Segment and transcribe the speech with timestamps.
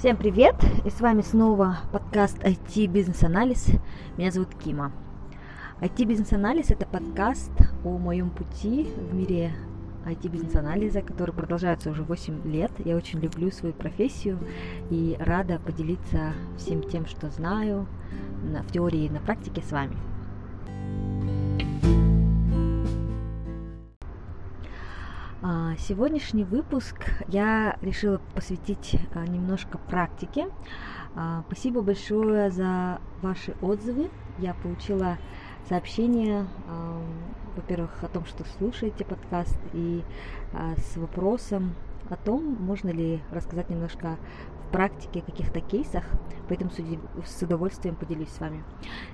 [0.00, 0.54] Всем привет!
[0.86, 3.66] И с вами снова подкаст IT Бизнес Анализ.
[4.16, 4.92] Меня зовут Кима.
[5.82, 7.50] IT Бизнес Анализ это подкаст
[7.84, 9.52] о моем пути в мире
[10.06, 12.72] IT бизнес анализа, который продолжается уже 8 лет.
[12.82, 14.38] Я очень люблю свою профессию
[14.88, 17.86] и рада поделиться всем тем, что знаю
[18.42, 19.98] в теории и на практике с вами.
[25.78, 26.96] Сегодняшний выпуск
[27.28, 30.48] я решила посвятить а, немножко практике.
[31.14, 34.10] А, спасибо большое за ваши отзывы.
[34.38, 35.18] Я получила
[35.68, 36.46] сообщение,
[37.54, 40.02] во-первых, о том, что слушаете подкаст, и
[40.78, 41.74] с вопросом
[42.08, 44.16] о том, можно ли рассказать немножко
[44.66, 46.04] в практике каких-то кейсах,
[46.48, 48.64] поэтому с удовольствием поделюсь с вами.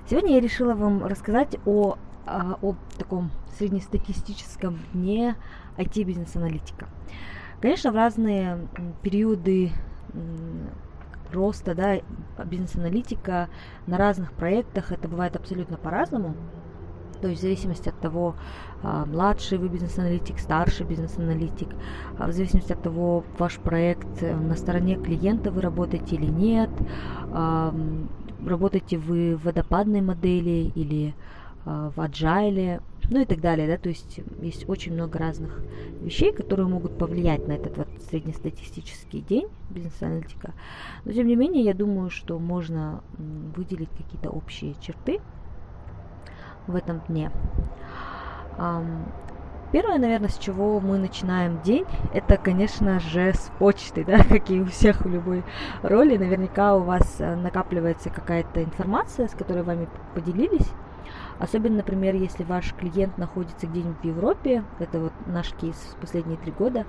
[0.09, 5.35] Сегодня я решила вам рассказать о, о таком среднестатистическом дне
[5.77, 6.87] IT-бизнес-аналитика.
[7.61, 8.67] Конечно, в разные
[9.01, 9.71] периоды
[11.33, 11.99] роста да,
[12.45, 13.49] бизнес-аналитика
[13.85, 16.35] на разных проектах это бывает абсолютно по-разному.
[17.21, 18.35] То есть в зависимости от того,
[18.83, 21.69] а, младший вы бизнес-аналитик, старший бизнес-аналитик,
[22.17, 26.69] а, в зависимости от того, ваш проект э, на стороне клиента вы работаете или нет,
[27.31, 27.73] а,
[28.45, 31.15] работаете вы в водопадной модели или
[31.65, 35.61] в agile, ну и так далее, да, то есть есть очень много разных
[36.01, 40.53] вещей, которые могут повлиять на этот вот среднестатистический день бизнес-аналитика.
[41.05, 43.03] Но тем не менее, я думаю, что можно
[43.55, 45.19] выделить какие-то общие черты
[46.67, 47.31] в этом дне.
[49.69, 54.61] Первое, наверное, с чего мы начинаем день, это, конечно же, с почты, да, как и
[54.61, 55.43] у всех в любой
[55.81, 56.15] роли.
[56.15, 60.71] Наверняка у вас э, накапливается какая-то информация, с которой вами поделились,
[61.39, 66.37] Особенно, например, если ваш клиент находится где-нибудь в Европе, это вот наш кейс в последние
[66.37, 66.85] три года,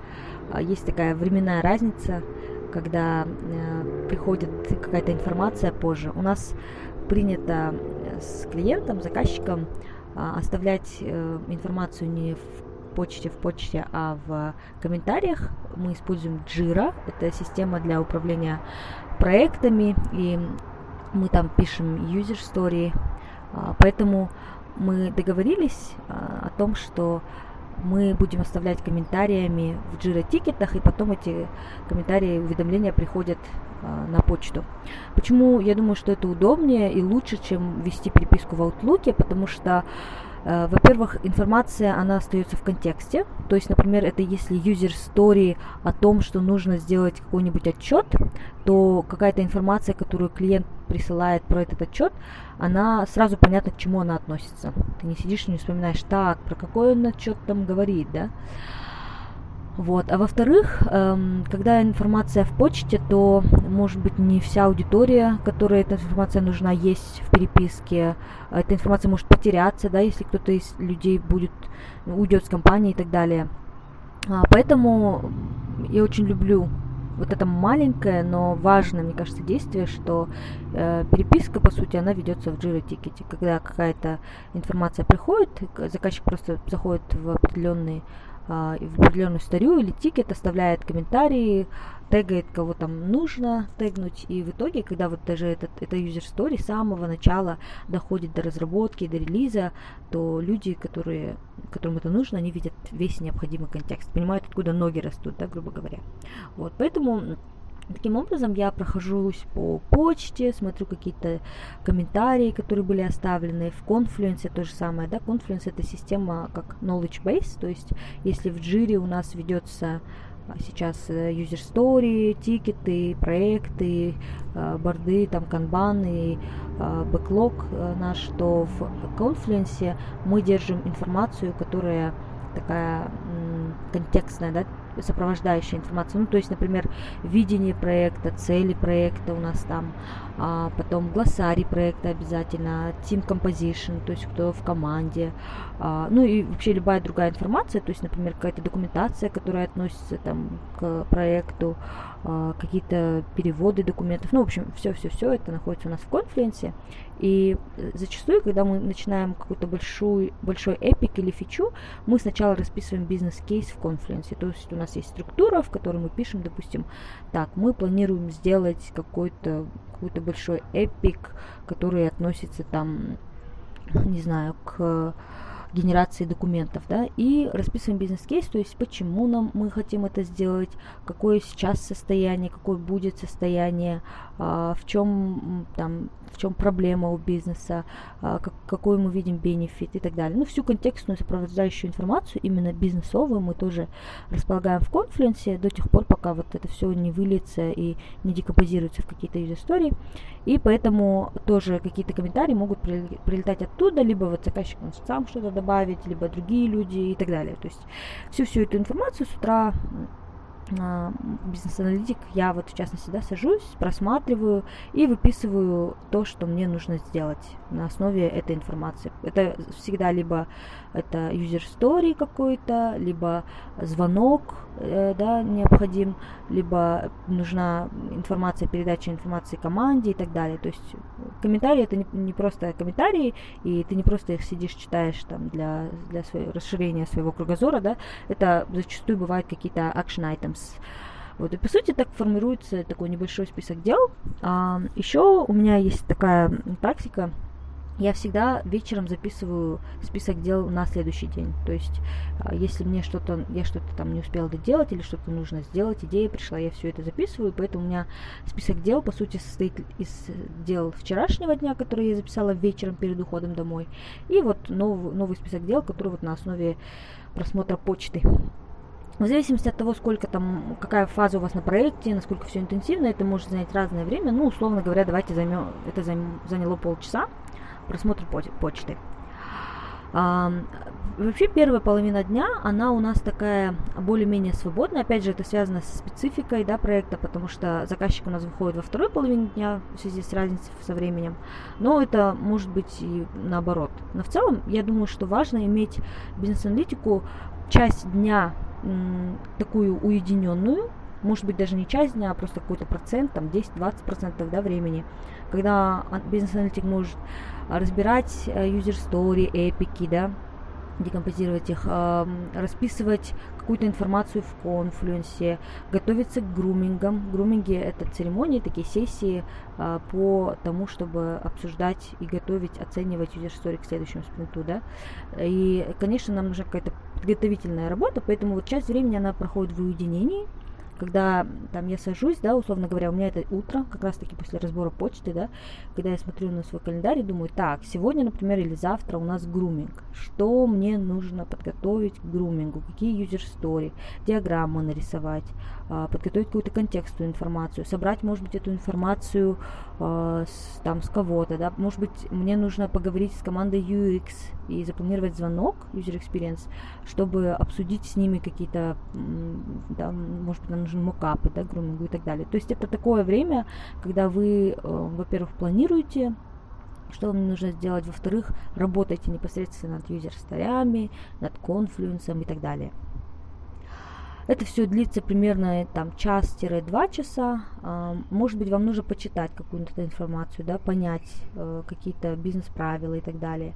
[0.51, 2.23] а, есть такая временная разница,
[2.71, 4.49] когда э, приходит
[4.81, 6.11] какая-то информация позже.
[6.15, 6.53] У нас
[7.07, 9.61] принято э, с клиентом, заказчиком
[10.15, 15.49] э, оставлять э, информацию не в почте в почте, а в комментариях.
[15.75, 18.59] Мы используем Jira, это система для управления
[19.19, 20.39] проектами, и
[21.13, 23.08] мы там пишем user story, а,
[23.77, 24.29] поэтому
[24.79, 27.21] мы договорились а, о том, что
[27.83, 31.47] мы будем оставлять комментариями в Jira тикетах, и потом эти
[31.87, 33.37] комментарии, уведомления приходят
[33.81, 34.63] а, на почту.
[35.15, 39.83] Почему я думаю, что это удобнее и лучше, чем вести переписку в Outlook, потому что
[40.45, 43.25] во-первых, информация, она остается в контексте.
[43.49, 48.05] То есть, например, это если user story о том, что нужно сделать какой-нибудь отчет,
[48.65, 52.13] то какая-то информация, которую клиент присылает про этот отчет,
[52.57, 54.73] она сразу понятно, к чему она относится.
[54.99, 58.29] Ты не сидишь и не вспоминаешь, так, про какой он отчет там говорит, да.
[59.79, 60.11] Вот.
[60.11, 65.95] А во-вторых, эм, когда информация в почте, то, может быть, не вся аудитория, которой эта
[65.95, 68.17] информация нужна, есть в переписке.
[68.51, 71.51] Эта информация может потеряться, да, если кто-то из людей будет,
[72.05, 73.47] уйдет с компании и так далее.
[74.27, 75.31] А, поэтому
[75.87, 76.67] я очень люблю
[77.17, 80.27] вот это маленькое, но важное, мне кажется, действие, что
[80.73, 83.23] э, переписка, по сути, она ведется в Jira тикете.
[83.29, 84.19] Когда какая-то
[84.53, 88.03] информация приходит, заказчик просто заходит в определенный
[88.49, 91.67] а, в определенную старю или тикет, оставляет комментарии,
[92.09, 96.59] тегает, кого там нужно тегнуть, и в итоге, когда вот даже этот, это user story
[96.59, 99.71] с самого начала доходит до разработки, до релиза,
[100.09, 101.37] то люди, которые,
[101.71, 105.99] которым это нужно, они видят весь необходимый контекст, понимают, откуда ноги растут, да, грубо говоря.
[106.57, 107.37] Вот, поэтому
[107.93, 111.39] Таким образом, я прохожусь по почте, смотрю какие-то
[111.83, 113.71] комментарии, которые были оставлены.
[113.71, 117.89] В Confluence то же самое, да, Confluence это система как knowledge base, то есть
[118.23, 120.01] если в Jira у нас ведется
[120.47, 124.15] а, сейчас э, user story, тикеты, проекты,
[124.55, 126.39] э, борды, там канбаны,
[126.79, 127.53] э, бэклог
[127.99, 128.83] наш, то в
[129.17, 129.95] Confluence
[130.25, 132.13] мы держим информацию, которая
[132.55, 133.11] такая
[133.93, 134.63] контекстная, да,
[135.01, 136.19] сопровождающая информация.
[136.21, 136.89] Ну, то есть, например,
[137.23, 139.93] видение проекта, цели проекта у нас там,
[140.37, 145.31] а потом глоссарий проекта обязательно, team composition, то есть кто в команде,
[145.79, 150.59] а, ну и вообще любая другая информация, то есть, например, какая-то документация, которая относится там
[150.77, 151.75] к проекту,
[152.23, 156.73] какие-то переводы документов, ну, в общем, все-все-все это находится у нас в конференции.
[157.19, 157.57] И
[157.93, 161.71] зачастую, когда мы начинаем какой-то большой, большой эпик или фичу,
[162.05, 164.35] мы сначала расписываем бизнес-кейс в конференции.
[164.35, 166.85] То есть у нас есть структура, в которой мы пишем, допустим,
[167.31, 169.65] так, мы планируем сделать какой-то
[169.99, 171.35] какой-то большой эпик,
[171.65, 173.17] который относится там,
[173.93, 175.13] не знаю, к
[175.73, 180.69] генерации документов, да, и расписываем бизнес-кейс, то есть почему нам мы хотим это сделать,
[181.05, 184.01] какое сейчас состояние, какое будет состояние,
[184.37, 187.85] а, в чем там в чем проблема у бизнеса,
[188.21, 190.37] а, как, какой мы видим бенефит и так далее.
[190.37, 193.87] Ну, всю контекстную сопровождающую информацию, именно бизнесовую, мы тоже
[194.29, 199.01] располагаем в конфлюенсе до тех пор, пока вот это все не выльется и не декомпозируется
[199.01, 199.93] в какие-то истории.
[200.45, 206.27] И поэтому тоже какие-то комментарии могут прилетать оттуда, либо вот заказчик сам что-то добавить, либо
[206.29, 207.55] другие люди и так далее.
[207.55, 207.81] То есть
[208.31, 209.73] всю всю эту информацию с утра
[210.71, 214.63] бизнес-аналитик, я вот в частности, да, сажусь, просматриваю
[214.93, 219.11] и выписываю то, что мне нужно сделать на основе этой информации.
[219.23, 220.47] Это всегда либо
[220.93, 223.43] это user story какой-то, либо
[223.81, 226.15] звонок, э, да, необходим,
[226.49, 230.57] либо нужна информация, передача информации команде и так далее.
[230.57, 230.95] То есть
[231.41, 233.33] комментарии это не, не просто комментарии,
[233.63, 237.97] и ты не просто их сидишь, читаешь там для, для своего расширения своего кругозора, да,
[238.27, 240.58] это зачастую бывают какие-то action items.
[241.37, 244.11] Вот, и по сути так формируется такой небольшой список дел.
[244.41, 246.49] А, еще у меня есть такая
[246.81, 247.31] практика,
[247.99, 251.53] я всегда вечером записываю список дел на следующий день.
[251.65, 252.01] То есть,
[252.39, 256.29] а, если мне что-то, я что-то там не успела доделать или что-то нужно сделать, идея
[256.29, 258.07] пришла, я все это записываю, поэтому у меня
[258.45, 260.27] список дел, по сути, состоит из
[260.65, 263.87] дел вчерашнего дня, которые я записала вечером перед уходом домой,
[264.29, 266.77] и вот новый, новый список дел, который вот на основе
[267.35, 268.21] просмотра почты.
[269.19, 273.07] В зависимости от того, сколько там, какая фаза у вас на проекте, насколько все интенсивно,
[273.07, 274.31] это может занять разное время.
[274.31, 277.27] Ну, условно говоря, давайте займем, это заняло полчаса
[277.89, 278.23] просмотр
[278.61, 278.97] почты.
[280.13, 280.51] А,
[281.17, 285.01] вообще первая половина дня, она у нас такая более-менее свободная.
[285.01, 288.81] Опять же, это связано со спецификой да, проекта, потому что заказчик у нас выходит во
[288.81, 291.35] второй половине дня в связи с разницей со временем.
[291.79, 293.91] Но это может быть и наоборот.
[294.13, 295.99] Но в целом, я думаю, что важно иметь
[296.37, 297.23] бизнес-аналитику
[297.69, 298.53] часть дня
[299.57, 300.89] такую уединенную,
[301.21, 305.03] может быть даже не часть дня, а просто какой-то процент, там 10-20% да, времени,
[305.51, 307.17] когда бизнес-аналитик может
[307.69, 310.31] разбирать э, user story, эпики, да,
[310.99, 311.87] декомпозировать их,
[312.53, 313.33] расписывать
[313.69, 315.59] какую-то информацию в конфлюенсе,
[315.91, 317.29] готовиться к грумингам.
[317.31, 319.43] Груминги– это церемонии, такие сессии
[319.77, 324.81] а, по тому, чтобы обсуждать и готовить, оценивать user story к следующему спринту, да.
[325.37, 330.47] И, конечно, нам нужна какая-то подготовительная работа, поэтому вот часть времени она проходит в уединении,
[330.99, 334.59] когда там я сажусь, да, условно говоря, у меня это утро, как раз таки после
[334.59, 335.49] разбора почты, да,
[335.95, 339.47] когда я смотрю на свой календарь и думаю, так, сегодня, например, или завтра у нас
[339.47, 340.03] груминг.
[340.13, 342.81] Что мне нужно подготовить к грумингу?
[342.81, 343.93] Какие юзер стори,
[344.27, 345.45] диаграмму нарисовать,
[345.89, 349.57] а, подготовить какую-то контекстную информацию, собрать, может быть, эту информацию
[349.99, 354.29] э, с, там с кого-то, да, может быть, мне нужно поговорить с командой UX
[354.67, 356.69] и запланировать звонок, user experience,
[357.05, 358.97] чтобы обсудить с ними какие-то,
[359.89, 362.45] да, может быть, нам нужны мокапы, да, грумингу и так далее.
[362.49, 363.65] То есть это такое время,
[364.01, 366.35] когда вы, э, во-первых, планируете
[367.11, 371.09] что вам нужно сделать, во-вторых, работайте непосредственно над юзер-старями,
[371.41, 372.91] над конфлюенсом и так далее.
[374.49, 377.65] Это все длится примерно там час-два часа.
[377.83, 383.37] А, может быть, вам нужно почитать какую-то информацию, да, понять э, какие-то бизнес-правила и так
[383.37, 383.75] далее.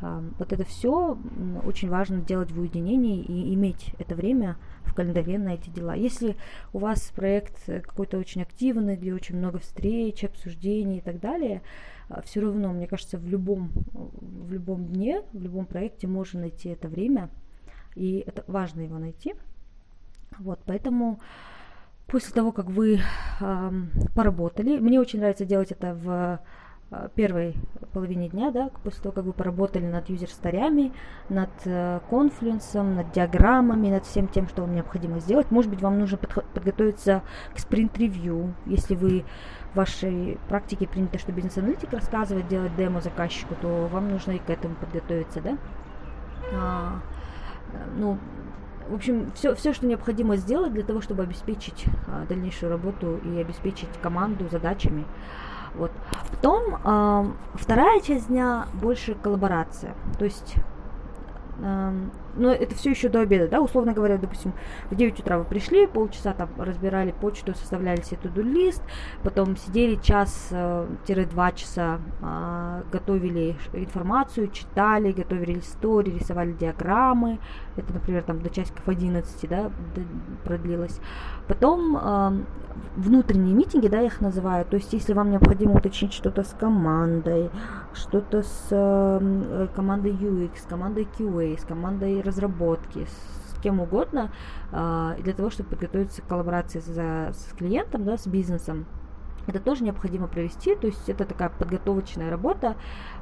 [0.00, 1.18] А, вот это все
[1.64, 5.96] очень важно делать в уединении и иметь это время в календаре на эти дела.
[5.96, 6.36] Если
[6.72, 11.62] у вас проект какой-то очень активный, где очень много встреч, обсуждений и так далее,
[12.08, 16.68] а, все равно, мне кажется, в любом, в любом дне, в любом проекте можно найти
[16.68, 17.28] это время,
[17.96, 19.34] и это важно его найти–
[20.38, 21.18] вот, поэтому
[22.06, 23.00] после того, как вы
[23.40, 23.70] э,
[24.14, 26.40] поработали, мне очень нравится делать это в
[26.90, 27.54] э, первой
[27.92, 30.92] половине дня, да, после того, как вы поработали над юзер-старями,
[31.30, 35.50] над э, конфлюенсом, над диаграммами, над всем тем, что вам необходимо сделать.
[35.50, 37.22] Может быть, вам нужно подготовиться
[37.54, 39.24] к спринт-ревью, если вы
[39.72, 44.50] в вашей практике принято, что бизнес-аналитик рассказывает, делать демо заказчику, то вам нужно и к
[44.50, 45.56] этому подготовиться, да.
[46.54, 47.00] А,
[47.72, 48.18] э, ну,
[48.88, 53.38] в общем, все, все, что необходимо сделать для того, чтобы обеспечить а, дальнейшую работу и
[53.38, 55.04] обеспечить команду задачами.
[55.74, 55.90] Вот.
[56.30, 59.94] Потом а, вторая часть дня больше коллаборация.
[60.18, 60.56] То есть
[61.58, 64.54] но это все еще до обеда, да, условно говоря, допустим,
[64.90, 68.82] в 9 утра вы пришли, полчаса там разбирали почту, составляли себе туду лист,
[69.22, 77.38] потом сидели час-два э, часа, а, готовили информацию, читали, готовили истории, рисовали диаграммы,
[77.76, 79.70] это, например, там до часиков 11, да,
[80.44, 81.00] продлилось.
[81.48, 82.46] Потом
[82.96, 87.50] внутренние митинги, да, я их называю, то есть если вам необходимо уточнить что-то с командой,
[87.94, 94.32] что-то с э, командой UX, командой QA, с командой разработки, с кем угодно,
[94.72, 98.86] э, для того, чтобы подготовиться к коллаборации за, с клиентом, да, с бизнесом,
[99.46, 102.76] это тоже необходимо провести, то есть это такая подготовочная работа,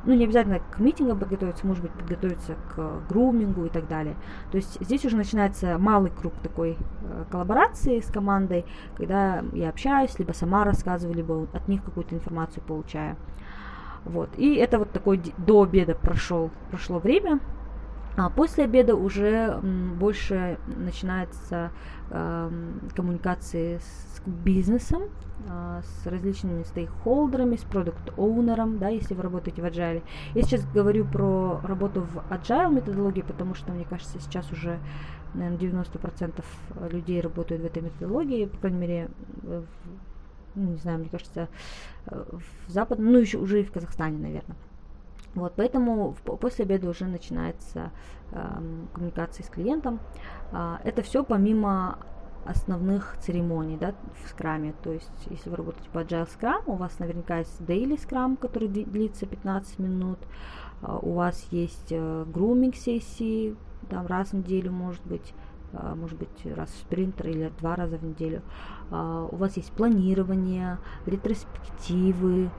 [0.04, 4.16] ну не обязательно к митингам подготовиться, может быть подготовиться к грумингу и так далее.
[4.50, 10.18] То есть здесь уже начинается малый круг такой э, коллаборации с командой, когда я общаюсь,
[10.18, 13.16] либо сама рассказываю, либо от них какую-то информацию получаю.
[14.04, 14.30] Вот.
[14.36, 17.40] И это вот такой до обеда прошел, прошло время,
[18.16, 19.60] а после обеда уже
[19.98, 21.70] больше начинается
[22.10, 22.50] э,
[22.94, 25.04] коммуникации с бизнесом,
[25.48, 30.02] э, с различными стейкхолдерами, с продукт-оунером, да, если вы работаете в Agile.
[30.34, 34.78] Я сейчас говорю про работу в Agile методологии, потому что, мне кажется, сейчас уже,
[35.34, 36.44] наверное, 90%
[36.90, 39.10] людей работают в этой методологии, по крайней мере,
[39.42, 39.64] в,
[40.56, 41.48] ну, не знаю, мне кажется,
[42.06, 44.56] э, в западном, ну, еще уже и в Казахстане, наверное.
[45.34, 47.92] Вот, поэтому после обеда уже начинается
[48.32, 48.60] э,
[48.92, 50.00] коммуникация с клиентом.
[50.52, 51.98] Э, это все помимо
[52.44, 53.94] основных церемоний да,
[54.24, 54.74] в скраме.
[54.82, 58.68] То есть, если вы работаете по Agile Scrum, у вас наверняка есть Daily Scrum, который
[58.68, 60.18] длится 15 минут.
[60.82, 63.54] Uh, у вас есть uh, grooming сессии,
[63.90, 65.34] там раз в неделю, может быть,
[65.72, 68.42] uh, может быть, раз в спринтер или два раза в неделю.
[68.90, 72.50] У вас есть планирование, ретроспективы,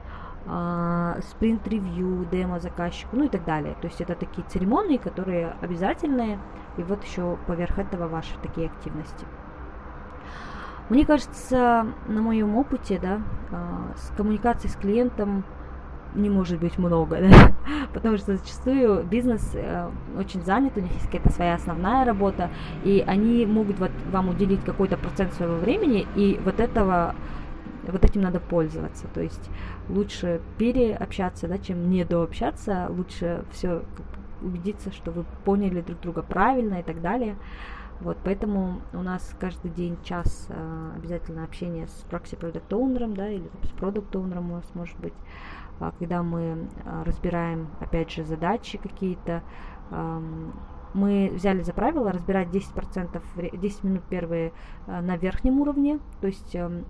[0.44, 3.76] спринт-ревью, демо заказчику, ну и так далее.
[3.80, 6.40] То есть это такие церемонии, которые обязательные,
[6.78, 9.26] и вот еще поверх этого ваши такие активности.
[10.90, 13.22] Мне кажется, на моем опыте, да,
[13.52, 15.46] а, с коммуникацией с клиентом
[16.16, 17.52] не может быть много, да?
[17.94, 22.50] потому что зачастую бизнес э, очень занят, у них есть какая-то своя основная работа,
[22.84, 27.16] и они могут вот вам уделить какой-то процент своего времени, и вот этого
[27.88, 29.08] вот этим надо пользоваться.
[29.14, 29.50] То есть
[29.90, 33.84] лучше переобщаться, да, чем недообщаться, лучше все
[34.42, 37.36] убедиться, что вы поняли друг друга правильно и так далее.
[38.00, 43.30] Вот, поэтому у нас каждый день час э, обязательно общение с прокси продукт оунером да,
[43.30, 45.14] или с продукт оунером у нас может быть,
[45.80, 49.44] э, когда мы э, разбираем, опять же, задачи какие-то.
[49.92, 50.20] Э,
[50.94, 54.52] мы взяли за правило разбирать 10%, 10 минут первые
[54.88, 56.84] э, на верхнем уровне, то есть э,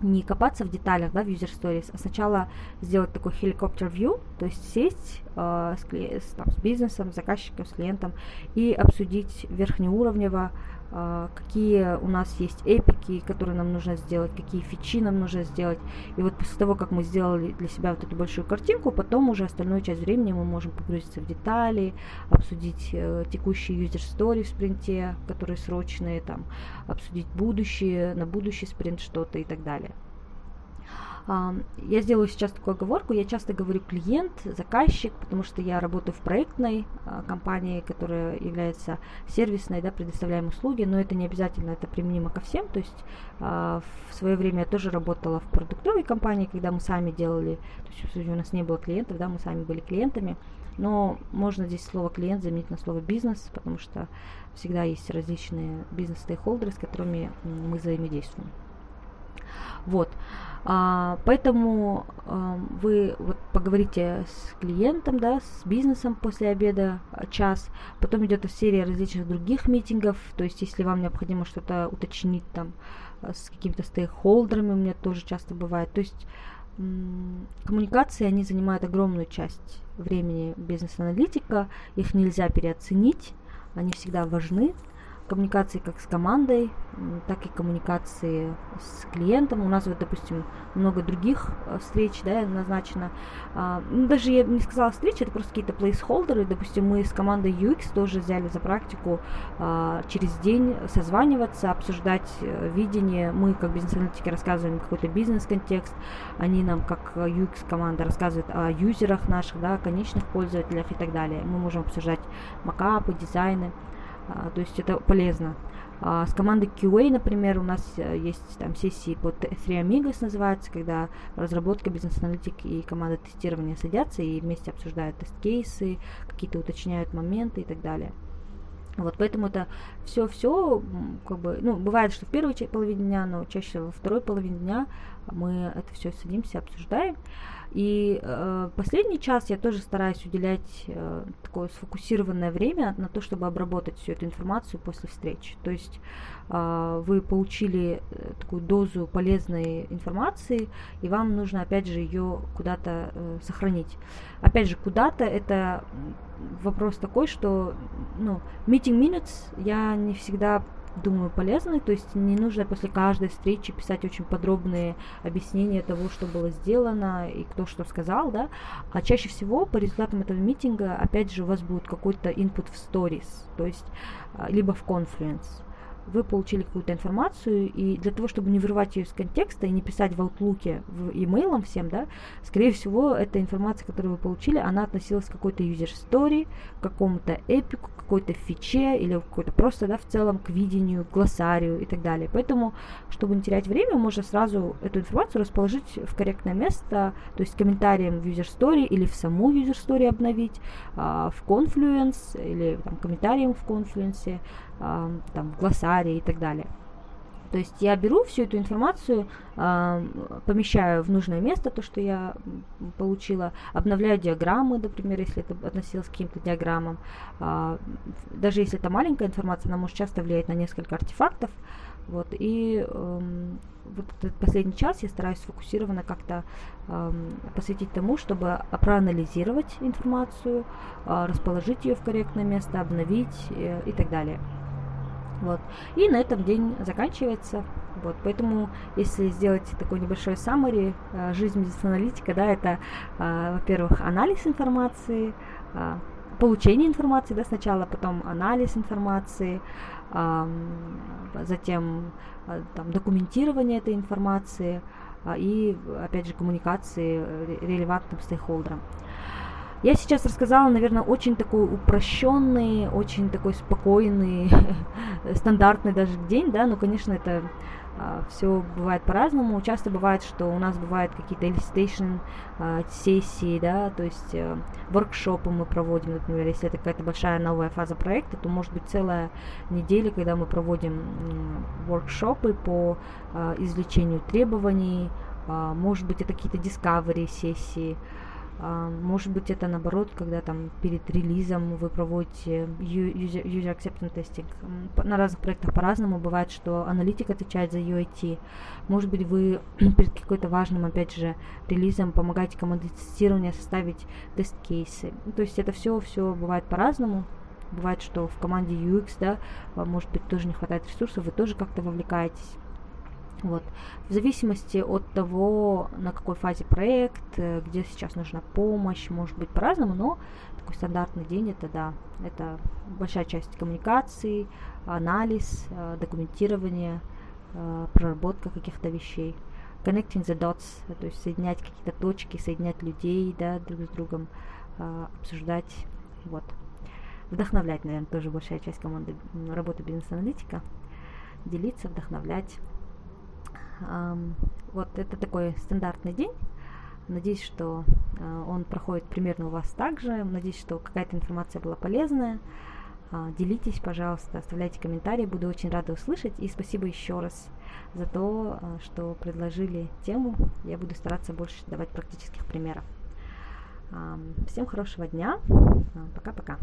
[0.00, 2.48] не копаться в деталях, да, в user stories, а сначала
[2.80, 7.70] сделать такой helicopter view, то есть сесть э, с, там, с бизнесом, с заказчиком, с
[7.70, 8.12] клиентом
[8.54, 10.52] и обсудить верхнеуровнево
[10.90, 15.78] какие у нас есть эпики, которые нам нужно сделать, какие фичи нам нужно сделать.
[16.16, 19.44] И вот после того, как мы сделали для себя вот эту большую картинку, потом уже
[19.44, 21.94] остальную часть времени мы можем погрузиться в детали,
[22.30, 26.44] обсудить э, текущие user story в спринте, которые срочные, там,
[26.86, 29.92] обсудить будущее, на будущий спринт что-то и так далее.
[31.28, 33.12] Я сделаю сейчас такую оговорку.
[33.12, 38.98] Я часто говорю клиент, заказчик, потому что я работаю в проектной а, компании, которая является
[39.28, 42.66] сервисной, да, предоставляем услуги, но это не обязательно, это применимо ко всем.
[42.68, 43.04] То есть
[43.40, 48.18] а, в свое время я тоже работала в продуктовой компании, когда мы сами делали, то
[48.18, 50.34] есть у нас не было клиентов, да, мы сами были клиентами.
[50.78, 54.08] Но можно здесь слово клиент заменить на слово бизнес, потому что
[54.54, 58.48] всегда есть различные бизнес-стейкхолдеры, с которыми мы взаимодействуем.
[59.86, 60.08] Вот.
[60.64, 67.70] А, поэтому а, вы вот поговорите с клиентом, да, с бизнесом после обеда а, час,
[68.00, 72.72] потом идет серия различных других митингов, то есть если вам необходимо что-то уточнить там
[73.22, 76.26] с какими-то стейкхолдерами, у меня тоже часто бывает, то есть
[77.64, 83.32] коммуникации, они занимают огромную часть времени бизнес-аналитика, их нельзя переоценить,
[83.74, 84.74] они всегда важны,
[85.28, 86.70] коммуникации как с командой,
[87.26, 89.64] так и коммуникации с клиентом.
[89.64, 90.44] У нас вот, допустим,
[90.74, 93.10] много других э, встреч, да, назначено.
[93.54, 96.44] А, ну, даже я не сказала встречи, это просто какие-то плейсхолдеры.
[96.44, 99.20] Допустим, мы с командой UX тоже взяли за практику
[99.58, 103.30] а, через день созваниваться, обсуждать а, видение.
[103.32, 105.94] Мы, как бизнес-аналитики, рассказываем какой-то бизнес-контекст.
[106.38, 111.42] Они нам, как UX-команда, рассказывают о юзерах наших, да, конечных пользователях и так далее.
[111.44, 112.20] Мы можем обсуждать
[112.64, 113.72] макапы, дизайны.
[114.28, 115.56] А, то есть это полезно.
[116.00, 120.70] А, с командой QA, например, у нас э, есть там сессии по Three Amigos называется,
[120.70, 127.64] когда разработка, бизнес-аналитик и команда тестирования садятся и вместе обсуждают тест-кейсы, какие-то уточняют моменты и
[127.64, 128.12] так далее.
[128.96, 129.68] Вот, поэтому это
[130.04, 130.82] все-все,
[131.26, 134.86] как бы, ну, бывает, что в первой половине дня, но чаще во второй половине дня
[135.30, 137.16] мы это все садимся, обсуждаем.
[137.72, 143.46] И э, последний час я тоже стараюсь уделять э, такое сфокусированное время на то, чтобы
[143.46, 145.56] обработать всю эту информацию после встречи.
[145.62, 146.00] То есть
[146.48, 150.68] э, вы получили э, такую дозу полезной информации,
[151.02, 153.98] и вам нужно опять же ее куда-то э, сохранить.
[154.40, 155.84] Опять же, куда-то это
[156.62, 157.74] вопрос такой, что
[158.18, 160.64] ну, meeting minutes я не всегда
[160.98, 161.80] думаю, полезны.
[161.80, 167.28] То есть не нужно после каждой встречи писать очень подробные объяснения того, что было сделано
[167.30, 168.48] и кто что сказал, да.
[168.92, 172.74] А чаще всего по результатам этого митинга, опять же, у вас будет какой-то input в
[172.74, 173.86] stories, то есть
[174.34, 175.62] а, либо в Confluence
[176.12, 179.80] вы получили какую-то информацию, и для того, чтобы не вырывать ее из контекста и не
[179.80, 182.06] писать в Outlook в имейлом всем, да,
[182.42, 186.46] скорее всего, эта информация, которую вы получили, она относилась к какой-то user story,
[186.80, 191.78] к какому-то эпику, какой-то фиче или какой-то просто, да, в целом к видению, к глоссарию
[191.80, 192.30] и так далее.
[192.32, 192.72] Поэтому,
[193.10, 198.20] чтобы не терять время, можно сразу эту информацию расположить в корректное место, то есть комментарием
[198.20, 200.58] в user story или в саму user story обновить,
[200.96, 204.40] а, в Confluence или там, комментарием в Confluence,
[204.80, 206.66] а, там, в глоссарии и так далее.
[207.50, 209.26] То есть я беру всю эту информацию,
[209.56, 210.06] э,
[210.44, 212.34] помещаю в нужное место, то, что я
[212.98, 216.98] получила, обновляю диаграммы, например, если это относилось к каким-то диаграммам.
[217.40, 217.78] Э,
[218.32, 221.50] даже если это маленькая информация, она может часто влиять на несколько артефактов.
[222.08, 223.20] Вот, и э,
[223.96, 226.44] вот этот последний час я стараюсь сфокусированно как-то
[226.88, 227.12] э,
[227.54, 230.64] посвятить тому, чтобы проанализировать информацию,
[231.06, 234.38] э, расположить ее в корректное место, обновить э, и так далее.
[235.42, 235.60] Вот.
[235.96, 237.64] И на этом день заканчивается.
[238.02, 242.78] Вот, поэтому, если сделать такой небольшой summary, э, жизнь бизнес-аналитика, да, это,
[243.18, 245.34] э, во-первых, анализ информации,
[245.74, 245.96] э,
[246.38, 249.60] получение информации, да, сначала, потом анализ информации,
[251.42, 252.12] затем
[252.74, 254.80] там, документирование этой информации
[255.36, 257.22] и, опять же, коммуникации
[257.60, 258.80] релевантным стейкхолдерам.
[259.84, 264.50] Я сейчас рассказала, наверное, очень такой упрощенный, очень такой спокойный,
[265.34, 267.42] стандартный даже день, да, но, конечно, это
[267.96, 269.60] а, все бывает по-разному.
[269.60, 272.18] Часто бывает, что у нас бывают какие-то elicitation
[272.58, 274.58] а, сессии, да, то есть а,
[274.90, 279.30] воркшопы мы проводим, например, если это какая-то большая новая фаза проекта, то может быть целая
[279.70, 282.98] неделя, когда мы проводим воркшопы по
[283.32, 285.08] а, извлечению требований,
[285.46, 287.96] может быть, это какие-то discovery сессии,
[288.60, 294.44] может быть, это наоборот, когда там перед релизом вы проводите user, user acceptance testing.
[295.04, 296.18] На разных проектах по-разному.
[296.18, 298.38] Бывает, что аналитик отвечает за UIT.
[298.88, 301.36] Может быть, вы перед какой-то важным, опять же,
[301.68, 305.12] релизом помогаете команде тестирования составить тест-кейсы.
[305.36, 307.24] То есть это все, все бывает по-разному.
[307.70, 309.38] Бывает, что в команде UX, да,
[309.76, 312.56] может быть, тоже не хватает ресурсов, вы тоже как-то вовлекаетесь.
[313.42, 313.62] Вот.
[314.08, 319.48] В зависимости от того, на какой фазе проект, э, где сейчас нужна помощь, может быть
[319.48, 320.18] по-разному, но
[320.58, 322.58] такой стандартный день это да, это
[322.98, 324.48] большая часть коммуникации,
[324.86, 327.00] анализ, э, документирование,
[327.54, 329.36] э, проработка каких-то вещей.
[329.84, 330.64] Connecting the dots,
[330.98, 334.26] то есть соединять какие-то точки, соединять людей, да, друг с другом,
[335.20, 335.86] обсуждать,
[336.24, 336.44] вот.
[337.30, 339.14] Вдохновлять, наверное, тоже большая часть команды
[339.48, 340.62] работы бизнес-аналитика.
[341.44, 342.58] Делиться, вдохновлять.
[344.72, 346.32] Вот это такой стандартный день.
[347.08, 347.84] Надеюсь, что
[348.20, 350.24] а, он проходит примерно у вас так же.
[350.24, 352.38] Надеюсь, что какая-то информация была полезная.
[353.10, 356.34] А, делитесь, пожалуйста, оставляйте комментарии, буду очень рада услышать.
[356.38, 357.48] И спасибо еще раз
[357.94, 360.34] за то, а, что предложили тему.
[360.64, 362.84] Я буду стараться больше давать практических примеров.
[364.48, 365.38] Всем хорошего дня.
[366.14, 366.58] Пока-пока.